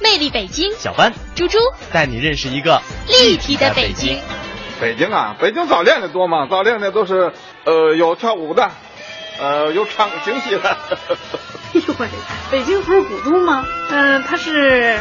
[0.00, 1.58] 魅力北京，小帆、猪猪
[1.92, 4.18] 带你认识一个立体的北京。
[4.80, 6.46] 北京啊，北京早恋的多嘛？
[6.50, 7.32] 早恋的都是
[7.64, 8.70] 呃有跳舞的，
[9.40, 10.76] 呃有唱京戏的。
[11.74, 12.08] 哎呦喂，
[12.50, 13.64] 北京不是古都吗？
[13.90, 14.98] 嗯、它是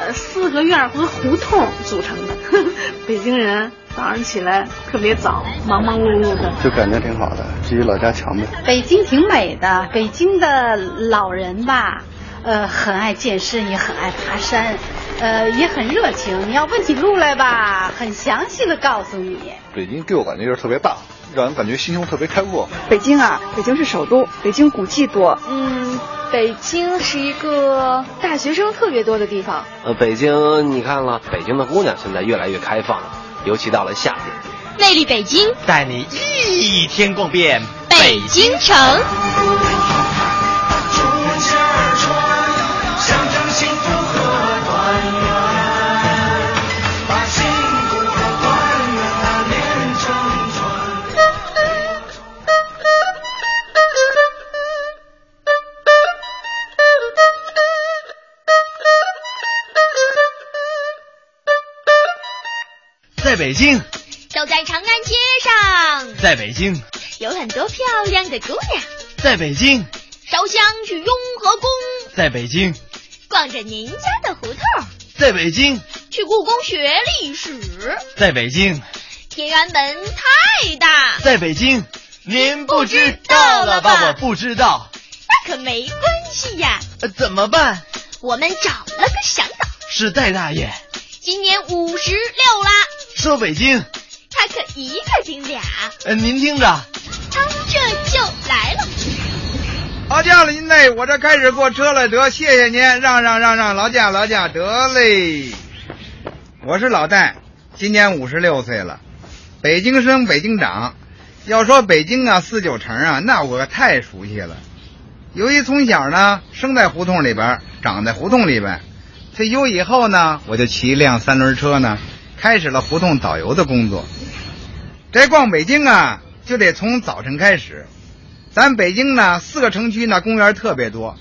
[0.00, 2.34] 呃四个院和胡同组成的。
[3.06, 6.52] 北京人早上起来特别早，忙忙碌碌的。
[6.62, 8.46] 就感觉挺好的，比老家强呗。
[8.66, 12.02] 北京挺美的，北京的老人吧，
[12.44, 14.76] 呃，很爱健身，也很爱爬山，
[15.18, 16.48] 呃，也很热情。
[16.48, 19.38] 你要问起路来吧，很详细的告诉你。
[19.74, 20.96] 北京给我感觉就是特别大，
[21.34, 22.68] 让人感觉心胸特别开阔。
[22.90, 25.38] 北京啊，北京是首都，北京古迹多。
[25.48, 25.98] 嗯，
[26.30, 29.64] 北京是一个大学生特别多的地方。
[29.86, 33.06] 呃，北京你看了，北京的姑娘现在越来越开放了，
[33.46, 34.22] 尤其到了夏天。
[34.78, 36.06] 魅力北京，带你
[36.50, 38.76] 一天逛遍北京城。
[63.34, 63.80] 在北京，
[64.30, 66.80] 走在长安街上，在北京，
[67.18, 68.80] 有很多漂亮的姑娘。
[69.24, 69.84] 在北京，
[70.24, 71.06] 烧香去雍
[71.40, 71.68] 和宫，
[72.14, 72.72] 在北京，
[73.26, 74.56] 逛着您家的胡同，
[75.18, 75.80] 在北京，
[76.12, 76.88] 去故宫学
[77.20, 77.58] 历史。
[78.16, 78.80] 在北京，
[79.30, 81.84] 天安门太大，在北京，
[82.22, 84.06] 您不知道了吧？
[84.06, 84.88] 我不知道，
[85.28, 86.00] 那可没关
[86.32, 86.78] 系呀。
[87.00, 87.82] 呃怎么办？
[88.20, 90.72] 我们找了个向导，是戴大爷。
[91.20, 92.70] 今年五十六啦，
[93.24, 93.82] 说北京，
[94.30, 95.62] 他可一个顶俩，
[96.04, 96.66] 呃，您听着，
[97.30, 97.78] 他这
[98.10, 98.86] 就来了。
[100.10, 105.54] 劳驾了您嘞，我这开始过车了，得谢谢您，让让让让，劳驾劳驾，得嘞。
[106.66, 107.36] 我是老戴，
[107.78, 109.00] 今年五十六岁了，
[109.62, 110.94] 北京生北京长。
[111.46, 114.54] 要说北京啊，四九城啊，那我可太熟悉了。
[115.32, 118.82] 由于从小呢生在胡同里边，长在胡同里边，
[119.34, 121.98] 退休以后呢，我就骑一辆三轮车呢，
[122.36, 124.04] 开始了胡同导游的工作。
[125.12, 127.86] 这逛北京啊，就得从早晨开始。
[128.50, 131.16] 咱北京呢，四个城区呢，公园特别多。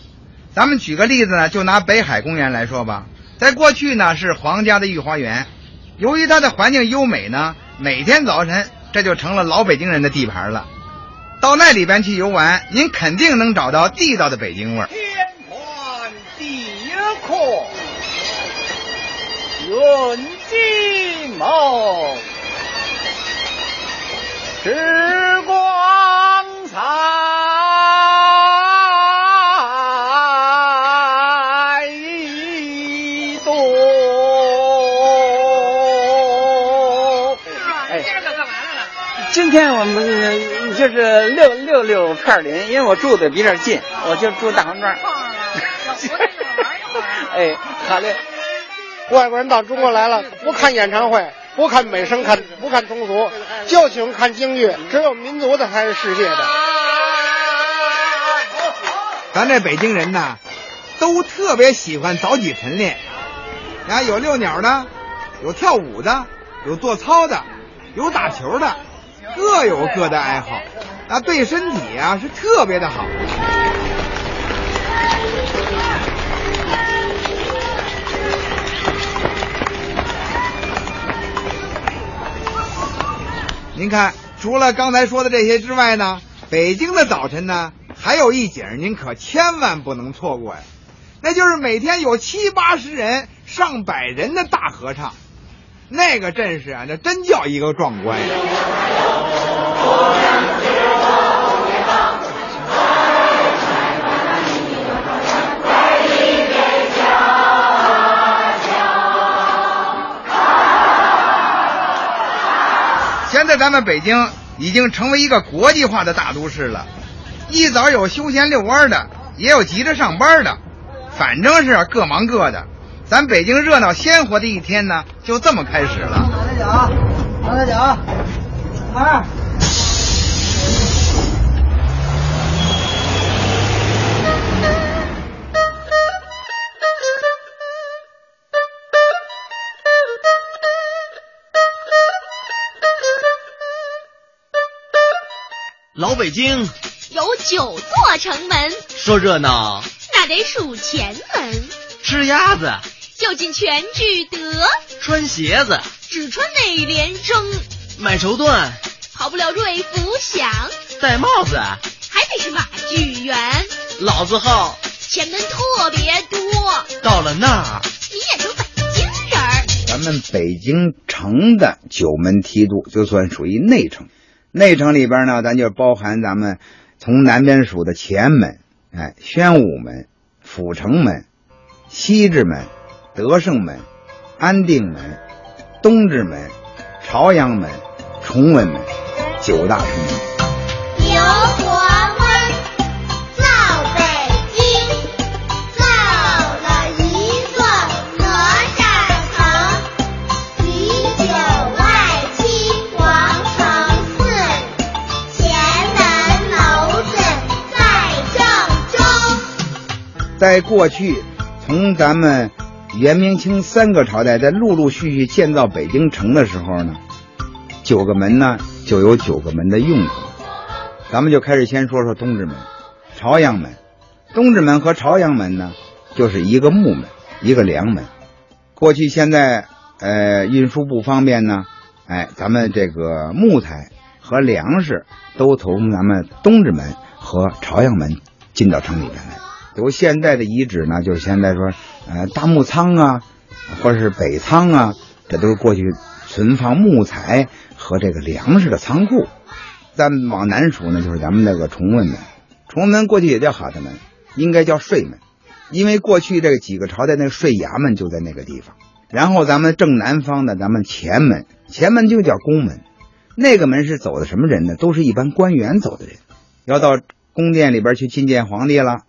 [0.54, 3.06] 咱们举个例子呢，就拿北海公园来说吧，
[3.38, 5.48] 在过去呢是皇家的御花园，
[5.98, 10.68] 由于它的环境优美呢，每天早晨这就成了老北京人的地盘了。
[11.42, 14.88] 到那里边去游玩，您肯定能找到地道的北京味儿。
[14.88, 15.00] 天
[15.50, 16.92] 团第一
[19.74, 20.20] 课，人
[20.50, 22.16] 计谋，
[24.64, 25.56] 时光
[26.68, 26.78] 彩
[33.44, 33.52] 多。
[37.90, 38.04] 哎，
[39.32, 44.94] 今天我们呃就是溜溜溜片儿林，因为我住的比这儿近，我就住大黄庄。
[47.34, 47.58] 哎，
[47.88, 48.16] 好嘞。
[49.12, 53.30] 外国人到中国来了，不看演唱会，不看美声，看不看通俗，
[53.68, 54.74] 就喜欢看京剧。
[54.90, 56.38] 只有民族的才是世界的。
[59.34, 60.38] 咱这北京人呐，
[61.00, 62.98] 都特别喜欢早起晨练，
[63.90, 64.86] 啊，有遛鸟的，
[65.44, 66.26] 有跳舞的，
[66.66, 67.44] 有做操的，
[67.96, 68.76] 有打球的，
[69.36, 70.62] 各有各的爱好，
[71.10, 73.06] 啊，对身体啊是特别的好。
[83.84, 90.62] 您看，除了刚才说的这些之外呢，北京的早晨呢，还有一景您可千万不能错过呀，
[91.22, 95.14] 那就是每天有七八十人、上百人的大合唱，
[95.90, 98.26] 那个阵势啊，那真叫一个壮观呀！
[113.44, 116.86] 现在咱们北京已经成为一个国际化的大都市了，
[117.50, 120.58] 一早有休闲遛弯的，也有急着上班的，
[121.18, 122.66] 反正是各忙各的。
[123.04, 126.30] 咱北京热闹鲜活的一天呢，就这么开始了。
[126.32, 126.90] 拿着脚，
[127.42, 127.98] 拿着脚，
[128.96, 129.22] 二。
[145.96, 146.68] 老北京
[147.12, 149.84] 有九座城门，说热闹，
[150.16, 151.64] 那得数前门。
[152.02, 152.72] 吃鸭子
[153.16, 154.40] 就进全聚德。
[155.02, 155.80] 穿鞋子，
[156.10, 157.48] 只穿内联升。
[158.00, 158.72] 买绸缎，
[159.14, 160.52] 跑不了瑞福祥。
[161.00, 163.38] 戴帽子，还得是马聚源。
[164.00, 166.84] 老字号，前门特别多。
[167.04, 167.82] 到了那儿，
[168.12, 168.64] 你也成北
[168.96, 169.66] 京人儿。
[169.86, 174.08] 咱们北京城的九门梯度就算属于内城，
[174.56, 176.60] 内城里边呢，咱就包含咱们
[177.00, 178.60] 从南边数的前门，
[178.96, 180.08] 哎，宣武门、
[180.44, 181.26] 阜成门、
[181.88, 182.62] 西直门、
[183.16, 183.80] 德胜门、
[184.38, 185.18] 安定门、
[185.82, 186.50] 东直门、
[187.02, 187.68] 朝阳门、
[188.22, 188.80] 崇文门
[189.42, 190.33] 九大城门。
[210.44, 211.24] 在过去，
[211.66, 212.52] 从咱们
[213.00, 216.96] 元、明、清三个朝代在陆陆续续建造北京城的时候呢，
[217.84, 220.12] 九个门呢就有九个门的用途。
[221.10, 222.58] 咱们就开始先说说东直门、
[223.16, 223.72] 朝阳门。
[224.34, 225.72] 东直门和朝阳门呢，
[226.14, 227.06] 就是一个木门，
[227.42, 228.04] 一个梁门。
[228.76, 229.68] 过去现在
[230.02, 231.64] 呃运输不方便呢，
[232.06, 235.06] 哎，咱们这个木材和粮食
[235.38, 238.18] 都从咱们东直门和朝阳门
[238.54, 239.38] 进到城里边来。
[239.76, 241.72] 比如现在的遗址呢，就是现在说
[242.08, 243.22] 呃大木仓啊，
[243.82, 244.94] 或者是北仓啊，
[245.28, 245.84] 这都是过去
[246.28, 249.28] 存放木材和这个粮食的仓库。
[249.94, 252.18] 再往南数呢，就是咱们那个崇文门。
[252.68, 253.94] 崇文门过去也叫哈德门，
[254.36, 255.20] 应该叫税门，
[255.70, 258.76] 因为过去这个几个朝代那个税衙门就在那个地方。
[259.12, 262.82] 然后咱们正南方的咱们前门，前门就叫宫门，
[263.36, 264.76] 那个门是走的什么人呢？
[264.76, 266.16] 都是一般官员走的人，
[266.66, 266.90] 要到
[267.34, 269.02] 宫殿里边去觐见皇帝了，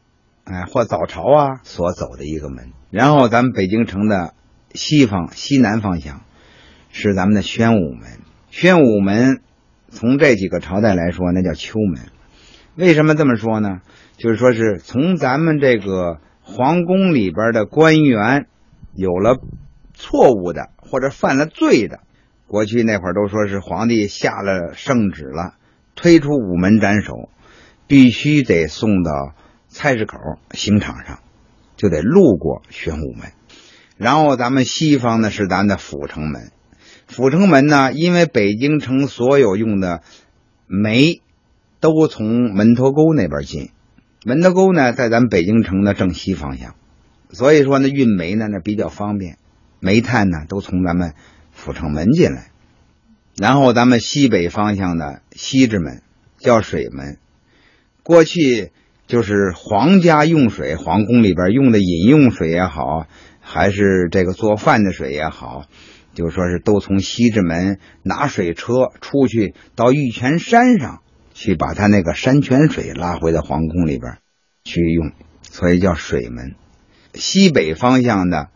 [0.44, 2.72] 哎，或早朝啊所走的一个门。
[2.90, 4.34] 然后咱们北京城的
[4.72, 6.22] 西方西南方向
[6.90, 8.20] 是咱们的宣武门，
[8.50, 9.40] 宣武门。
[9.88, 12.06] 从这几个朝代来说，那叫秋门。
[12.74, 13.80] 为什么这么说呢？
[14.16, 18.46] 就是说是从咱们这个皇宫里边的官员
[18.92, 19.38] 有了
[19.92, 22.00] 错误的或者犯了罪的，
[22.48, 25.54] 过去那会儿都说是皇帝下了圣旨了，
[25.94, 27.28] 推出午门斩首，
[27.86, 29.10] 必须得送到
[29.74, 30.16] 菜市口
[30.52, 31.18] 刑场上，
[31.76, 33.32] 就得路过宣武门。
[33.96, 36.52] 然后咱们西方呢是咱的阜成门。
[37.08, 40.02] 阜成门呢，因为北京城所有用的
[40.68, 41.20] 煤
[41.80, 43.70] 都从门头沟那边进，
[44.24, 46.76] 门头沟呢在咱们北京城的正西方向，
[47.30, 49.38] 所以说呢运煤呢那比较方便，
[49.80, 51.14] 煤炭呢都从咱们
[51.52, 52.52] 阜成门进来。
[53.36, 56.02] 然后咱们西北方向的西直门
[56.38, 57.18] 叫水门，
[58.04, 58.70] 过去
[59.06, 63.06] 就是皇家用水，皇宫里边用的饮用水也好，
[63.40, 65.64] 还是这个做饭的水也好。
[66.14, 71.02] 就说是都从西直门拿水车出去到玉泉山上
[71.32, 74.18] 去，把他那个山泉水拉回到皇宫里边
[74.62, 75.10] 去用，
[75.42, 76.54] 所以叫水门。
[77.14, 78.48] 西北方向的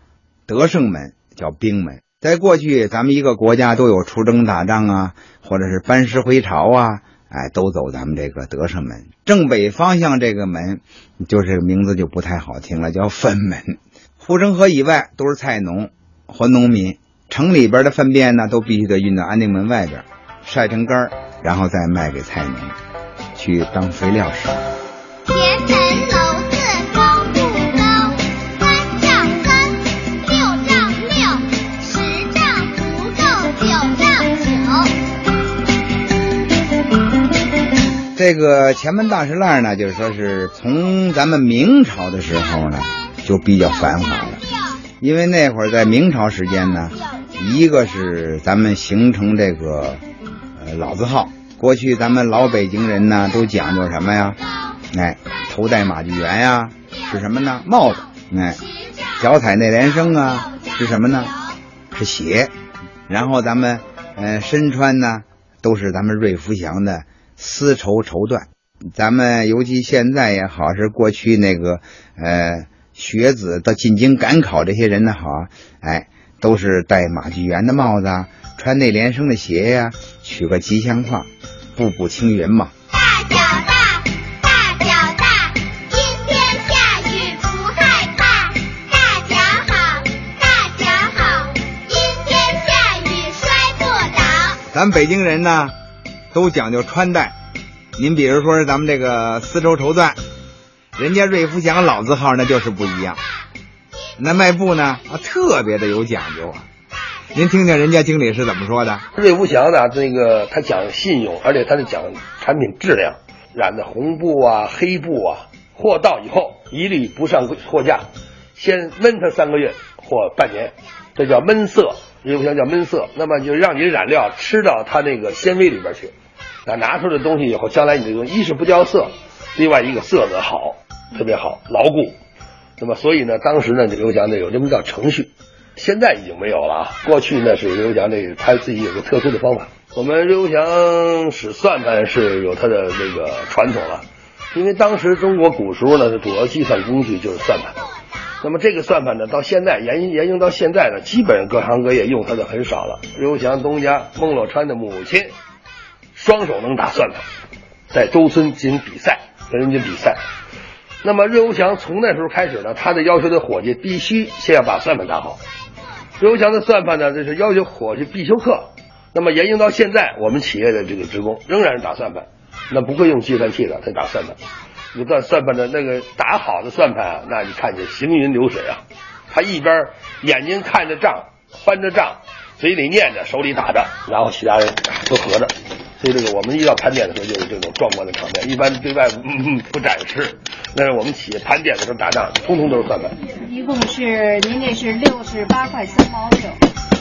[0.47, 2.01] 德胜门叫兵门。
[2.21, 9.07] 在过去，咱们一个国家都有出征打仗啊，或者是班师回朝啊，哎，都走咱们这个德胜门。
[9.25, 10.81] 正北方向这个门，
[11.29, 13.79] 就是名字就不太好听了，叫粪门。
[14.17, 15.91] 护城河以外都是菜农
[16.27, 16.99] 和农民。
[17.31, 20.05] 城里边的粪便呢，都必须得运到安定门外边，
[20.41, 21.11] 晒成干，
[21.43, 22.55] 然后再卖给菜农，
[23.35, 24.49] 去当肥料使。
[25.27, 25.37] 田
[25.69, 26.18] 门楼
[38.19, 42.81] 这个前门大石栏呢，就是说是从咱们明朝的时候呢，
[43.25, 44.31] 就比较繁华了，
[44.99, 46.91] 因为那会儿在明朝时间呢。
[47.55, 49.95] 一个是咱们形成这个
[50.67, 54.35] 呃老字号，过去咱们老北京人呢都讲究什么呀？
[54.99, 55.17] 哎，
[55.53, 56.71] 头戴马具圆呀，
[57.13, 57.63] 是什么呢？
[57.67, 58.01] 帽子。
[58.37, 58.57] 哎，
[59.23, 61.25] 脚踩内联升啊，是什么呢？
[61.97, 62.49] 是鞋。
[63.07, 63.79] 然后咱们
[64.17, 65.21] 呃身穿呢
[65.63, 67.05] 都是咱们瑞福祥的
[67.39, 68.49] 丝绸绸缎。
[68.93, 71.81] 咱们尤其现在也好，是过去那个
[72.17, 75.47] 呃学子到进京赶考这些人呢好，
[75.81, 76.09] 哎。
[76.41, 78.29] 都是戴马具圆的帽子啊，
[78.59, 79.91] 穿内联升的鞋呀，
[80.23, 81.27] 取个吉祥话，
[81.75, 82.69] 步步青云嘛。
[82.93, 84.05] 大脚大，
[84.41, 84.87] 大脚
[85.19, 88.53] 大，阴天下雨不害怕。
[88.89, 89.35] 大脚
[89.67, 90.05] 好，
[90.39, 90.47] 大
[90.79, 91.53] 脚好，
[91.89, 93.85] 阴天下雨摔不
[94.17, 94.23] 倒。
[94.73, 95.71] 咱北京人呢，
[96.33, 97.33] 都讲究穿戴。
[98.01, 100.13] 您比如说是咱们这个丝绸绸缎，
[100.99, 103.17] 人家瑞福祥老字号那就是不一样。
[104.19, 106.65] 那卖布呢啊特别的有讲究啊。
[107.35, 109.01] 您听听人家经理是怎么说的？
[109.17, 112.03] 瑞福祥呢，这个他讲信用，而且他是讲
[112.41, 113.17] 产品质量，
[113.55, 118.01] 染的红布啊、黑布啊，货到以后一律不上货架，
[118.55, 120.73] 先闷它三个月或半年，
[121.15, 121.97] 这叫闷色。
[122.23, 126.11] 瑞福祥叫闷色，那么就让你染料吃到它那个纤维里边去，
[126.67, 129.09] 那拿出来的东西以后，将来你这东西一是不掉色，
[129.57, 130.77] 另外一个色泽好，
[131.17, 132.13] 特别好，牢固。
[132.81, 135.31] 那么所以呢，当时呢，瑞福祥呢有这么叫程序。
[135.77, 136.91] 现在已经没有了啊！
[137.07, 139.69] 过去呢是刘福祥这他自己有个特殊的方法。
[139.95, 144.01] 我们刘福祥使算盘是有他的那个传统了，
[144.57, 147.75] 因为当时中国古时候呢，主要计算工具就是算盘。
[148.45, 153.01] 那么这个算盘呢，到现在沿沿用到现在呢，基本各行各业用它的很少了。
[153.19, 155.25] 瑞福祥东家孟洛川的母亲，
[156.15, 157.21] 双手能打算盘，
[157.89, 159.19] 在周村进行比赛，
[159.51, 160.17] 跟人家比赛。
[161.03, 165.39] 那么瑞福祥从那时候开始呢，他的要求的伙计必须先要把算盘打好。
[166.21, 168.71] 瑞福祥的算盘呢，这是要求伙计必修课。
[169.15, 172.27] 那么沿用到现在，我们企业的这个职工仍然是打算盘，
[172.73, 174.37] 那不会用计算器的，他打算盘。
[174.95, 178.85] 有段算盘的那个打好的算盘啊，那你看见行云流水啊，
[179.31, 179.87] 他一边
[180.23, 181.27] 眼睛看着账，
[181.65, 182.17] 翻着账，
[182.57, 184.69] 嘴里念着，手里打着，然后其他人
[185.09, 185.47] 都合着。
[186.01, 188.49] 所以这个我们一到盘点的时候，就是这种壮观的场面。
[188.49, 190.39] 一般对外嗯不展示，
[190.77, 193.11] 但是我们企业盘点的时候打仗，通通都是算盘。
[193.51, 196.98] 一共是您这是六十八块三毛六。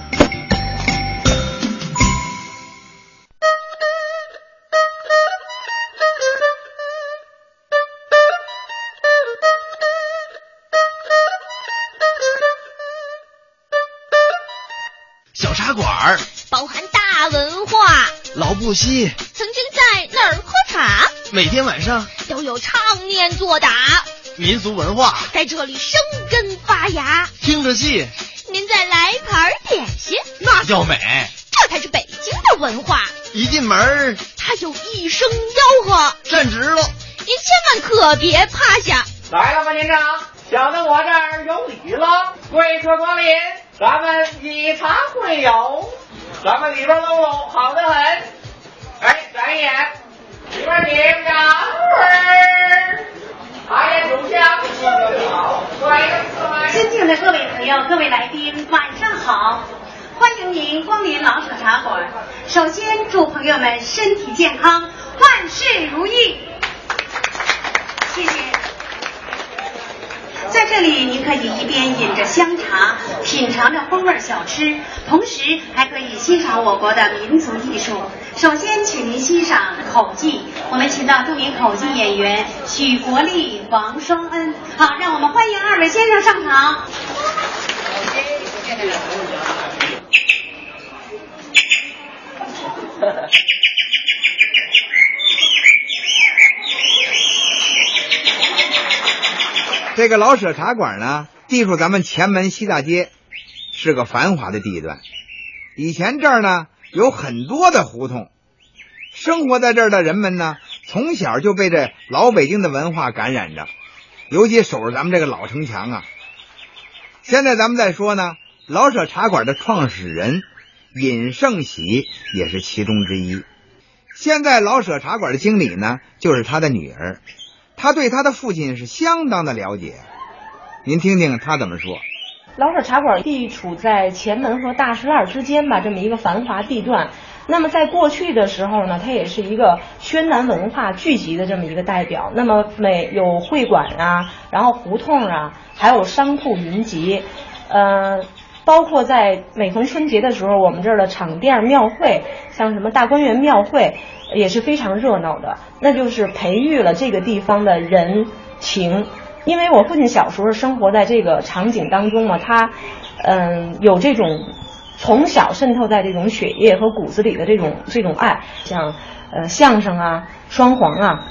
[15.67, 16.19] 茶馆儿，
[16.49, 18.09] 包含大文化。
[18.35, 19.11] 老布希。
[19.33, 22.07] 曾经在那儿喝茶，每天晚上。
[22.29, 23.69] 都有唱念做打，
[24.37, 25.19] 民俗文化。
[25.33, 25.99] 在这里生
[26.31, 27.29] 根发芽。
[27.41, 28.07] 听着戏，
[28.49, 30.97] 您再来盘点心，那叫美。
[31.51, 33.03] 这才是北京的文化。
[33.33, 36.81] 一进门，他就一声吆喝，站直了，
[37.25, 39.05] 您千万可别趴下。
[39.31, 39.99] 来了吧，年长，
[40.49, 43.35] 小的我这儿有礼了，贵客光临，
[43.77, 45.89] 咱们以茶会友。
[46.41, 48.05] 咱们里边喽喽好的很，
[49.01, 49.73] 哎，转眼
[50.51, 51.27] 里边请
[53.67, 54.41] 茶叶酒香，
[55.29, 55.63] 好，
[56.71, 59.63] 尊敬的各位朋友、各位来宾，晚上好！
[60.17, 62.07] 欢迎您光临老舍茶馆。
[62.47, 64.89] 首先祝朋友们身体健康，
[65.19, 66.39] 万事如意。
[68.15, 68.66] 谢谢。
[70.49, 74.75] 在这里，您可以一边饮着香茶，品尝着风味小吃，
[75.07, 78.01] 同时还可以欣赏我国的民族艺术。
[78.35, 84.53] 首先，请您欣赏口技，我们请到著名口技演员许国立、王双恩。
[84.77, 86.83] 好，让我们欢迎二位先生上场。
[99.97, 103.09] 这个老舍茶馆呢，地处咱们前门西大街，
[103.73, 104.99] 是个繁华的地段。
[105.75, 108.29] 以前这儿呢有很多的胡同，
[109.11, 113.67] 生活在这儿的人们呢，从小就被这老北京的文化感染着，
[114.29, 116.03] 尤其守着咱们这个老城墙啊。
[117.23, 118.33] 现在咱们再说呢，
[118.67, 120.43] 老舍茶馆的创始人
[120.93, 122.03] 尹盛喜
[122.35, 123.41] 也是其中之一。
[124.15, 127.19] 现在老舍茶馆的经理呢，就是他的女儿。
[127.77, 129.93] 他对他的父亲是相当的了解，
[130.83, 131.99] 您听听他怎么说。
[132.55, 137.11] 老舍茶馆地处在前门和大石栏之间吧，这么一个繁华地段。
[137.45, 142.31] 那么在过去的时候呢，它也是一个宣南文化聚集的这么一个代表。
[142.35, 147.21] 那么每有会馆啊，然后胡同啊，还有商铺云集，
[147.69, 148.23] 呃，
[148.67, 152.21] 包括在每逢春节的时候，我们这儿的场店庙会，
[152.51, 153.95] 像什么大观园庙会。
[154.35, 158.25] 也是非常热闹的，那就是培育了这个地方的人
[158.59, 159.05] 情。
[159.45, 162.71] 因为我父亲小时候生活在这个场景当中嘛，他
[163.23, 164.27] 嗯有这种
[164.97, 168.95] 从小渗透在这种血液和骨子里的这种这种爱，像
[169.31, 171.25] 呃相声啊、双簧啊，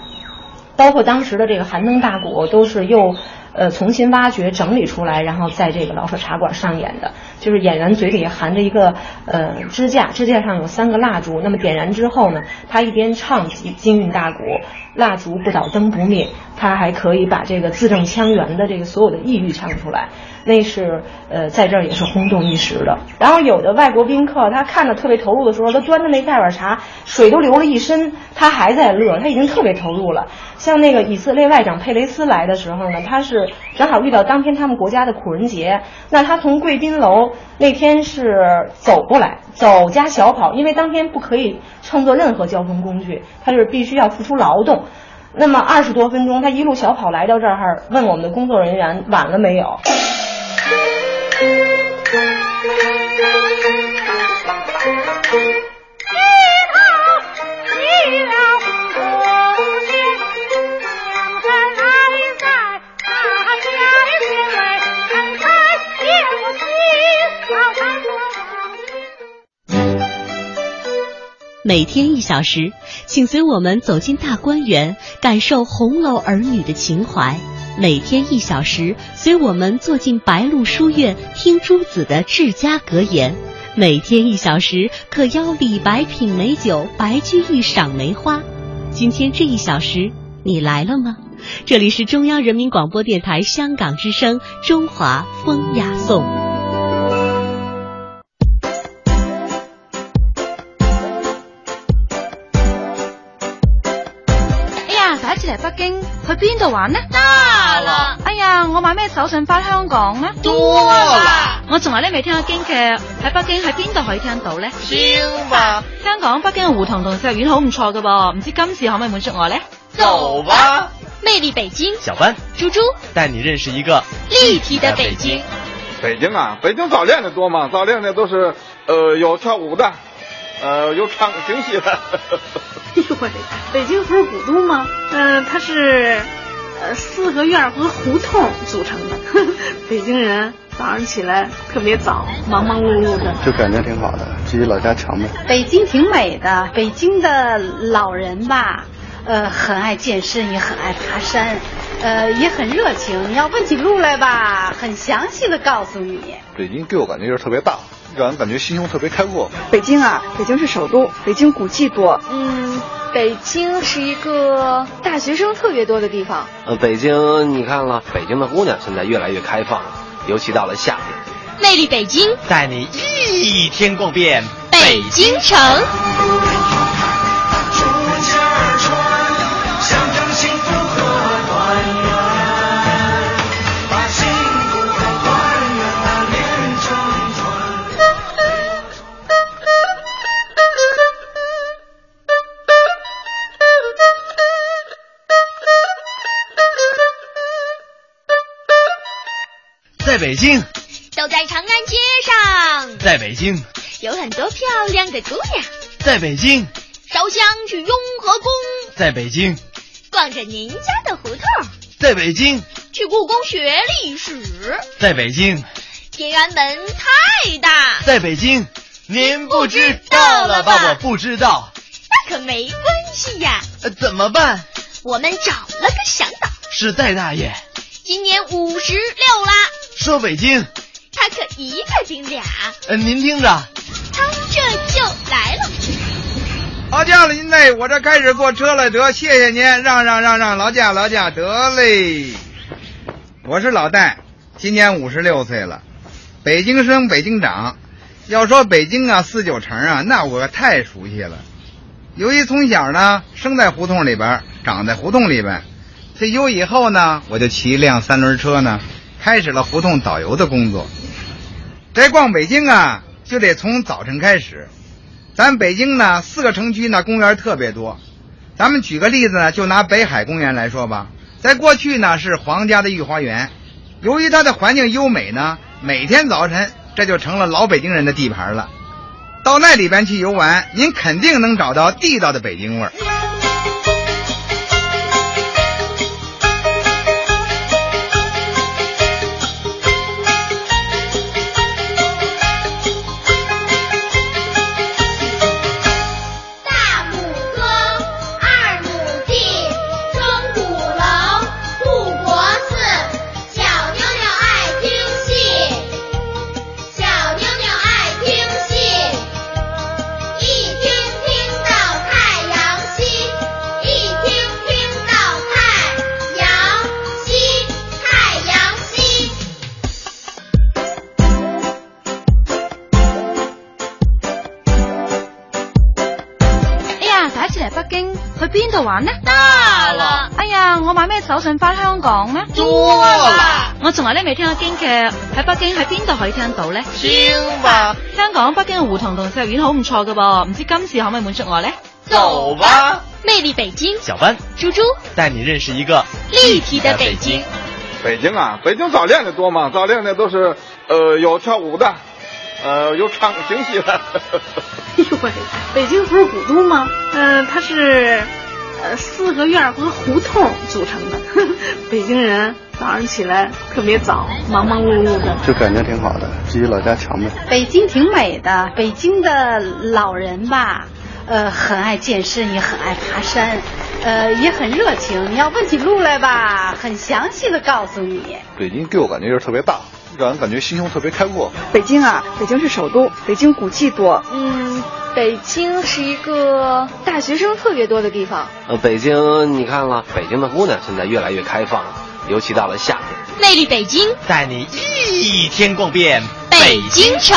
[0.74, 3.14] 包括当时的这个寒灯大鼓，都是又
[3.56, 7.12] 呃重新挖掘整理出来，然后在这个老舍茶馆上演的。
[7.40, 8.94] 就是演员嘴里含着一个
[9.26, 11.40] 呃支架，支架上有三个蜡烛。
[11.40, 14.38] 那么点燃之后呢，他一边唱京京韵大鼓，
[14.94, 20.08] 蜡烛不倒灯不灭，他还可以把这个字正腔圆的这个所有的抑郁唱出来，
[20.46, 22.96] 那是呃在这儿也是轰动一时的。
[23.18, 30.28] 然后有的外国宾客他看着特别投入的时候，他端着那大碗茶，水都流了一身，他还在乐，他已经特别投入了。
[30.56, 44.84] 像那个以色列外长佩雷斯来的时候呢，他是正好遇到当天他们国家的苦人节，那他从贵宾楼那天是走过来，走加小跑，因为当天不可以乘坐任何交通工具，他就是必须要付出劳动。
[45.34, 49.76] 那么二十多分钟，他一路小跑来到这儿，问我们的工作人员晚了没有。
[71.62, 72.72] 每天一小时，
[73.06, 77.38] 请随我们走进大观园，感受红楼儿女的情怀。
[77.78, 83.34] 每天一小时，随我们坐进白鹿书院，听朱子的治家格言。
[83.74, 88.42] 每天一小时，可邀李白品美酒，白居易赏梅花。
[88.92, 90.10] 今天这一小时，
[90.42, 91.18] 你来了吗？
[91.66, 96.22] 这里是中央人民广播电台香港之声《中华风雅颂》。
[105.46, 106.98] 嚟北京去边度玩呢？
[108.64, 110.28] 我買咩手信翻香港呢？
[110.42, 111.60] 多啦！
[111.68, 114.68] 我從來都未聽過京劇，喺北京喺邊度可以聽到呢？
[114.70, 115.82] 超嘛！
[116.02, 119.56] 香港北京嘅胡同同四合院好唔錯噶噃，唔知今次可唔可以滿足我呢？
[119.92, 120.88] 走吧！
[121.22, 122.80] 魅力北京，小班、豬豬
[123.14, 125.42] 帶你認識一個立體的北京。
[126.02, 127.68] 北京啊，北京早練的多嘛？
[127.72, 128.54] 早練的都是，
[128.86, 129.92] 呃，有跳舞的，
[130.62, 131.90] 呃，有唱京戲的。
[132.96, 133.32] 哎呦我的，
[133.72, 134.86] 北京不是古都吗？
[135.12, 136.20] 嗯、呃，它是
[136.82, 139.16] 呃四合院和胡同组成的。
[139.88, 145.28] 北京人早上起来特别早，忙忙碌碌的，就感觉挺好的，比老家强呗。
[145.48, 148.84] 北京挺美的，北京的老人吧，
[149.24, 151.56] 呃，很爱健身，也很爱爬山，
[152.02, 153.30] 呃，也很热情。
[153.30, 156.34] 你要问起路来吧，很详细的告诉你。
[156.56, 157.78] 北京给我感觉就是特别大。
[158.16, 159.50] 让人感觉心胸特别开阔。
[159.70, 162.18] 北京啊，北京是首都，北京古迹多。
[162.30, 162.80] 嗯，
[163.12, 166.46] 北京是一个大学生特别多的地方。
[166.66, 169.90] 呃，北京你看了，北京的姑娘现在越来越开放了，
[170.28, 171.60] 尤其到了夏天。
[171.60, 172.88] 魅力北京，带你
[173.32, 175.58] 一天逛遍北京城。
[200.16, 200.62] 在北京，
[201.10, 203.62] 走在长安街上，在北京。
[204.00, 205.62] 有很多漂亮的姑娘，
[205.98, 206.66] 在北京。
[207.12, 207.88] 烧香去雍
[208.22, 208.50] 和宫，
[208.96, 209.58] 在北京。
[210.10, 211.38] 逛着您家的胡同，
[212.00, 212.64] 在北京。
[212.94, 215.62] 去故宫学历史，在北京。
[216.12, 218.66] 天安门太大，在北京。
[219.08, 220.88] 您不知道了吧？
[220.88, 221.70] 我不知道，
[222.08, 222.80] 那可没关
[223.14, 223.60] 系呀。
[223.82, 224.64] 呃，怎么办？
[225.02, 227.54] 我们找了个向导，是戴大爷，
[228.02, 229.52] 今年五十六啦。
[229.96, 230.62] 说北京，
[231.10, 232.42] 他可一个顶俩。
[232.86, 233.48] 呃，您听着，
[234.12, 234.60] 他这
[234.92, 235.70] 就来了。
[236.90, 242.26] 劳驾了您嘞，我这开始坐车了，得谢谢您，让让让让，劳驾劳驾，得嘞。
[243.44, 244.18] 我是老戴，
[244.58, 245.82] 今年五十六岁了，
[246.44, 247.78] 北京生北京长。
[248.26, 251.38] 要说北京啊，四九城啊，那我太熟悉了。
[252.16, 255.62] 由于从小呢生在胡同里边，长在胡同里边，
[256.18, 258.78] 退休以后呢，我就骑一辆三轮车呢。
[259.26, 260.86] 开始了胡同导游的工作。
[261.92, 264.68] 这逛北京啊，就得从早晨开始。
[265.34, 267.98] 咱北京呢，四个城区呢，公园特别多。
[268.56, 271.08] 咱们举个例子呢，就拿北海公园来说吧，
[271.40, 273.50] 在过去呢是皇家的御花园。
[274.00, 278.70] 由于它的环境优美呢，每天早晨这就成了老北京人的地盘了。
[279.42, 282.92] 到那里边去游玩，您肯定能找到地道的北京味儿。
[332.06, 332.46] 港呢？
[332.54, 333.74] 多啦！
[333.82, 336.80] 我從來都未聽過京劇，喺北京喺邊度可以聽到呢？
[336.94, 337.96] 聽吧！
[338.14, 341.68] 香港北京嘅胡同同石院好唔錯噶噃，唔知今次可唔可以滿足我呢？
[342.04, 343.00] 走吧！
[343.24, 344.82] 魅力北京，小班、豬豬
[345.16, 347.42] 帶你認識一個立體的北京。
[348.04, 349.70] 北京啊，北京早練的多嘛？
[349.74, 351.92] 早練的都是，呃，有跳舞的，
[352.64, 353.92] 呃，有唱京戲的。
[353.92, 355.30] 哎呦喂，
[355.74, 356.88] 北京不是古都嗎？
[357.14, 358.22] 嗯、呃，它是，
[358.88, 361.18] 呃，四合院和胡同组成的。
[361.90, 367.28] 北京人早上起来特别早，忙忙碌碌的，就感觉挺好的，比老家强呗。
[367.50, 370.86] 北京挺美的，北京的老人吧，
[371.26, 373.58] 呃，很爱健身，也很爱爬山，
[374.04, 375.32] 呃，也很热情。
[375.32, 378.36] 你要问起路来吧，很详细的告诉你。
[378.56, 379.80] 北京给我感觉就是特别大，
[380.18, 381.52] 讓人感觉心胸特别开阔。
[381.72, 384.22] 北京啊，北京是首都，北京古迹多。
[384.32, 384.82] 嗯，
[385.14, 388.46] 北京是一个大学生特别多的地方。
[388.68, 391.90] 呃，北京你看了，北京的姑娘现在越来越开放了，
[392.28, 393.40] 尤其到了夏天。
[393.40, 394.66] 魅力北京，带你
[395.12, 397.36] 一天逛遍北京城。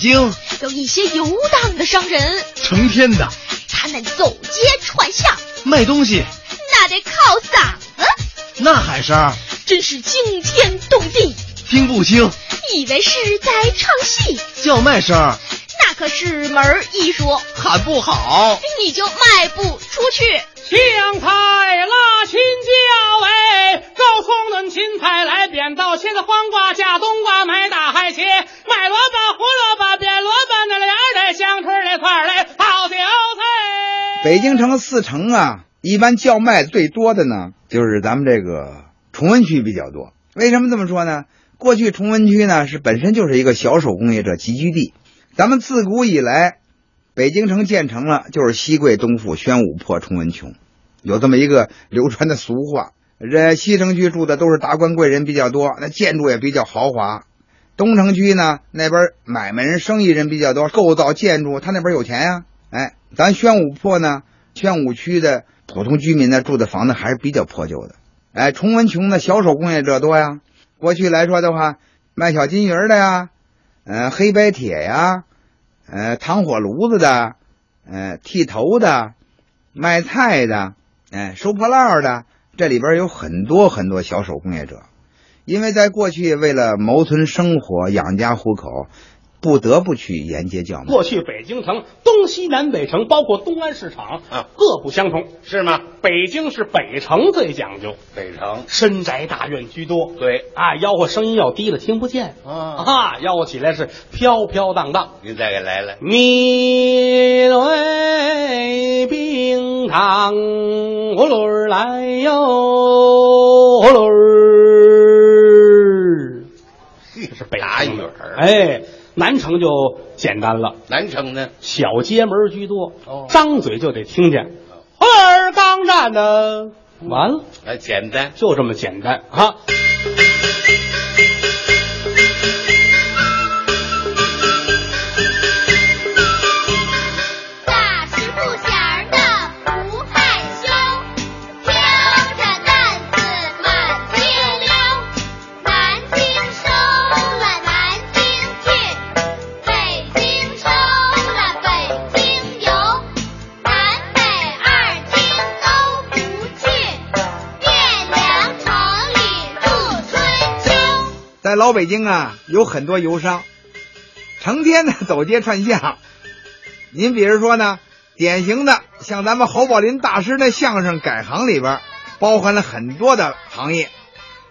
[0.00, 0.34] 京。
[0.62, 3.28] 有一些游荡的商人，成天的，
[3.68, 5.36] 他们走街串巷。
[5.64, 6.24] 卖东西，
[6.72, 8.06] 那得靠嗓子，
[8.56, 9.32] 那喊声
[9.66, 11.34] 真是惊天动地，
[11.68, 12.30] 听不清，
[12.74, 15.16] 以为是在唱戏，叫卖声。
[15.82, 18.60] 那可是门艺术，喊不好。
[18.80, 20.42] 你就卖不出去。
[20.68, 20.78] 青
[21.20, 29.69] 菜辣青椒哎，高葱嫩芹菜来扁豆，茄子黄瓜加冬瓜，买大海茄，卖萝卜胡蘿
[34.30, 40.12] 北京城四城啊，一般叫卖最多的呢，就是咱们这个崇文区比较多。
[40.36, 41.24] 为什么这么说呢？
[41.58, 44.94] 过去崇文区呢是本身就是一个小手工业者集聚地，
[45.34, 46.58] 咱们自古以来，
[47.12, 50.54] 北京城建成了就是西贵东富，宣武破崇文穷。
[51.02, 52.92] 有这么一个流传的俗话。
[53.18, 57.24] 这西城区住的都是达官贵人比较多，那建筑也比较豪华。
[57.76, 64.22] 东城区呢，那边买卖人、生意人比较多，构造建筑他那边有钱呀、哎，咱宣武破呢，
[64.54, 67.96] 宣武区的普通居民呢住的房子还是比较破旧的。
[68.32, 70.40] 哎，崇文窮的小手工业者多呀。
[70.78, 71.78] 过去来说的话，
[72.14, 73.30] 卖小金鱼的呀，
[73.84, 75.24] 呃，黑白铁呀，
[75.86, 77.34] 呃，糖火炉子的，
[77.90, 79.14] 呃，剃头的，
[79.72, 80.74] 卖菜的。
[81.10, 82.24] 哎，收破烂的，
[82.56, 84.84] 这里边有很多很多小手工业者，
[85.44, 88.86] 因为在过去为了谋存生活、养家糊口，
[89.40, 90.84] 不得不去沿街叫卖。
[90.86, 95.80] 过去北京城东西南北城，包括东安市场啊，各不相同，是吗？
[96.02, 102.52] 北京是北城最讲究，北城深宅大院居多，对啊，吆喝声音要低了听不见啊，
[102.84, 105.10] 啊，吆喝起来是飘飘荡荡。
[105.22, 112.32] 您再给来了，米對冰糖葫芦来哟，
[113.82, 114.10] 葫蘆，
[117.28, 118.82] 這是北京语儿哎，
[119.20, 119.68] 南城就
[120.16, 120.76] 简单了。
[120.88, 124.50] 南城呢，小街门居多，哦张嘴就得聽見。
[124.98, 126.70] 葫蘆剛站呢，
[127.06, 129.56] 完了，哎，简单，就这么简单啊。
[161.50, 163.40] 在老北京啊，有很多游商，
[164.38, 165.96] 成天的走街串巷。
[166.94, 167.80] 您比如说呢，
[168.14, 171.80] 典型的像咱们侯宝林大师那相声改行里边，
[172.20, 173.88] 包含了很多的行业。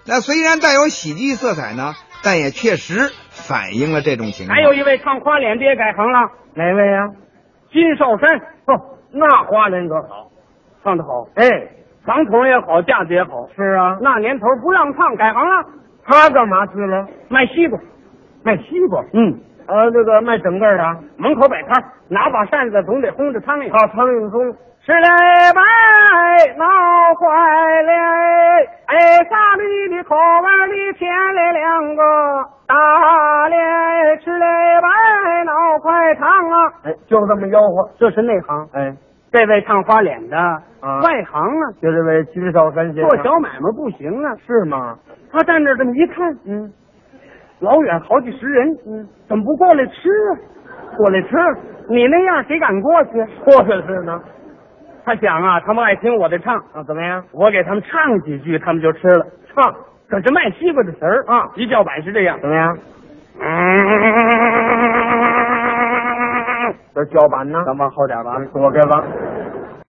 [0.05, 4.53] 那虽然带有喜剧色彩呢，但也确实反映了这种情况。
[4.53, 6.19] 还有一位唱花脸的也改行了，
[6.53, 7.07] 哪位啊、
[7.71, 8.27] 金少山。
[8.67, 10.31] 哦，那花脸可好，
[10.83, 11.29] 唱得好。
[11.35, 11.47] 哎，
[12.05, 13.47] 嗓筒也好，架子也好。
[13.55, 15.79] 是啊，那年头不让唱，改行了。
[16.09, 17.07] 他干嘛去了？
[17.29, 17.79] 卖西瓜，
[18.43, 18.99] 卖西瓜。
[19.13, 20.83] 嗯，呃，那个卖整个的，
[21.17, 23.71] 门口摆摊，拿把扇子总得轰着苍蝇。
[23.71, 24.55] 好，苍蝇轰。
[24.81, 25.09] 十来
[25.53, 25.61] 麦
[26.57, 26.65] 闹
[27.13, 27.91] 坏了，
[28.87, 28.97] 哎，
[29.29, 32.01] 沙里的口碗里添了两个
[32.65, 34.45] 大脸，吃了
[34.81, 36.73] 白脑块汤啊！
[36.85, 38.67] 哎，就这么吆喝，这是内行。
[38.73, 38.95] 哎，
[39.31, 44.35] 这位唱花脸的，啊外行啊，就这位金少山先做，小买卖不行啊。
[44.45, 44.97] 是吗？
[45.31, 46.71] 他站这儿这么一看，嗯，
[47.59, 50.37] 老远好几十人，嗯，怎么不过来吃啊？
[50.97, 51.29] 过来吃，
[51.89, 53.23] 你那样谁敢过去？
[53.45, 54.19] 或者是呢？
[55.05, 57.23] 他想啊，他们爱听我的唱，啊，怎么样？
[57.31, 59.25] 我给他们唱几句，他们就吃了。
[59.53, 59.73] 唱
[60.09, 62.39] 可是卖西瓜的词儿啊一叫板是这样。
[62.41, 62.75] 怎么样？
[66.99, 67.63] 这叫板呢？
[67.65, 69.01] 咱往后点吧，多给吧。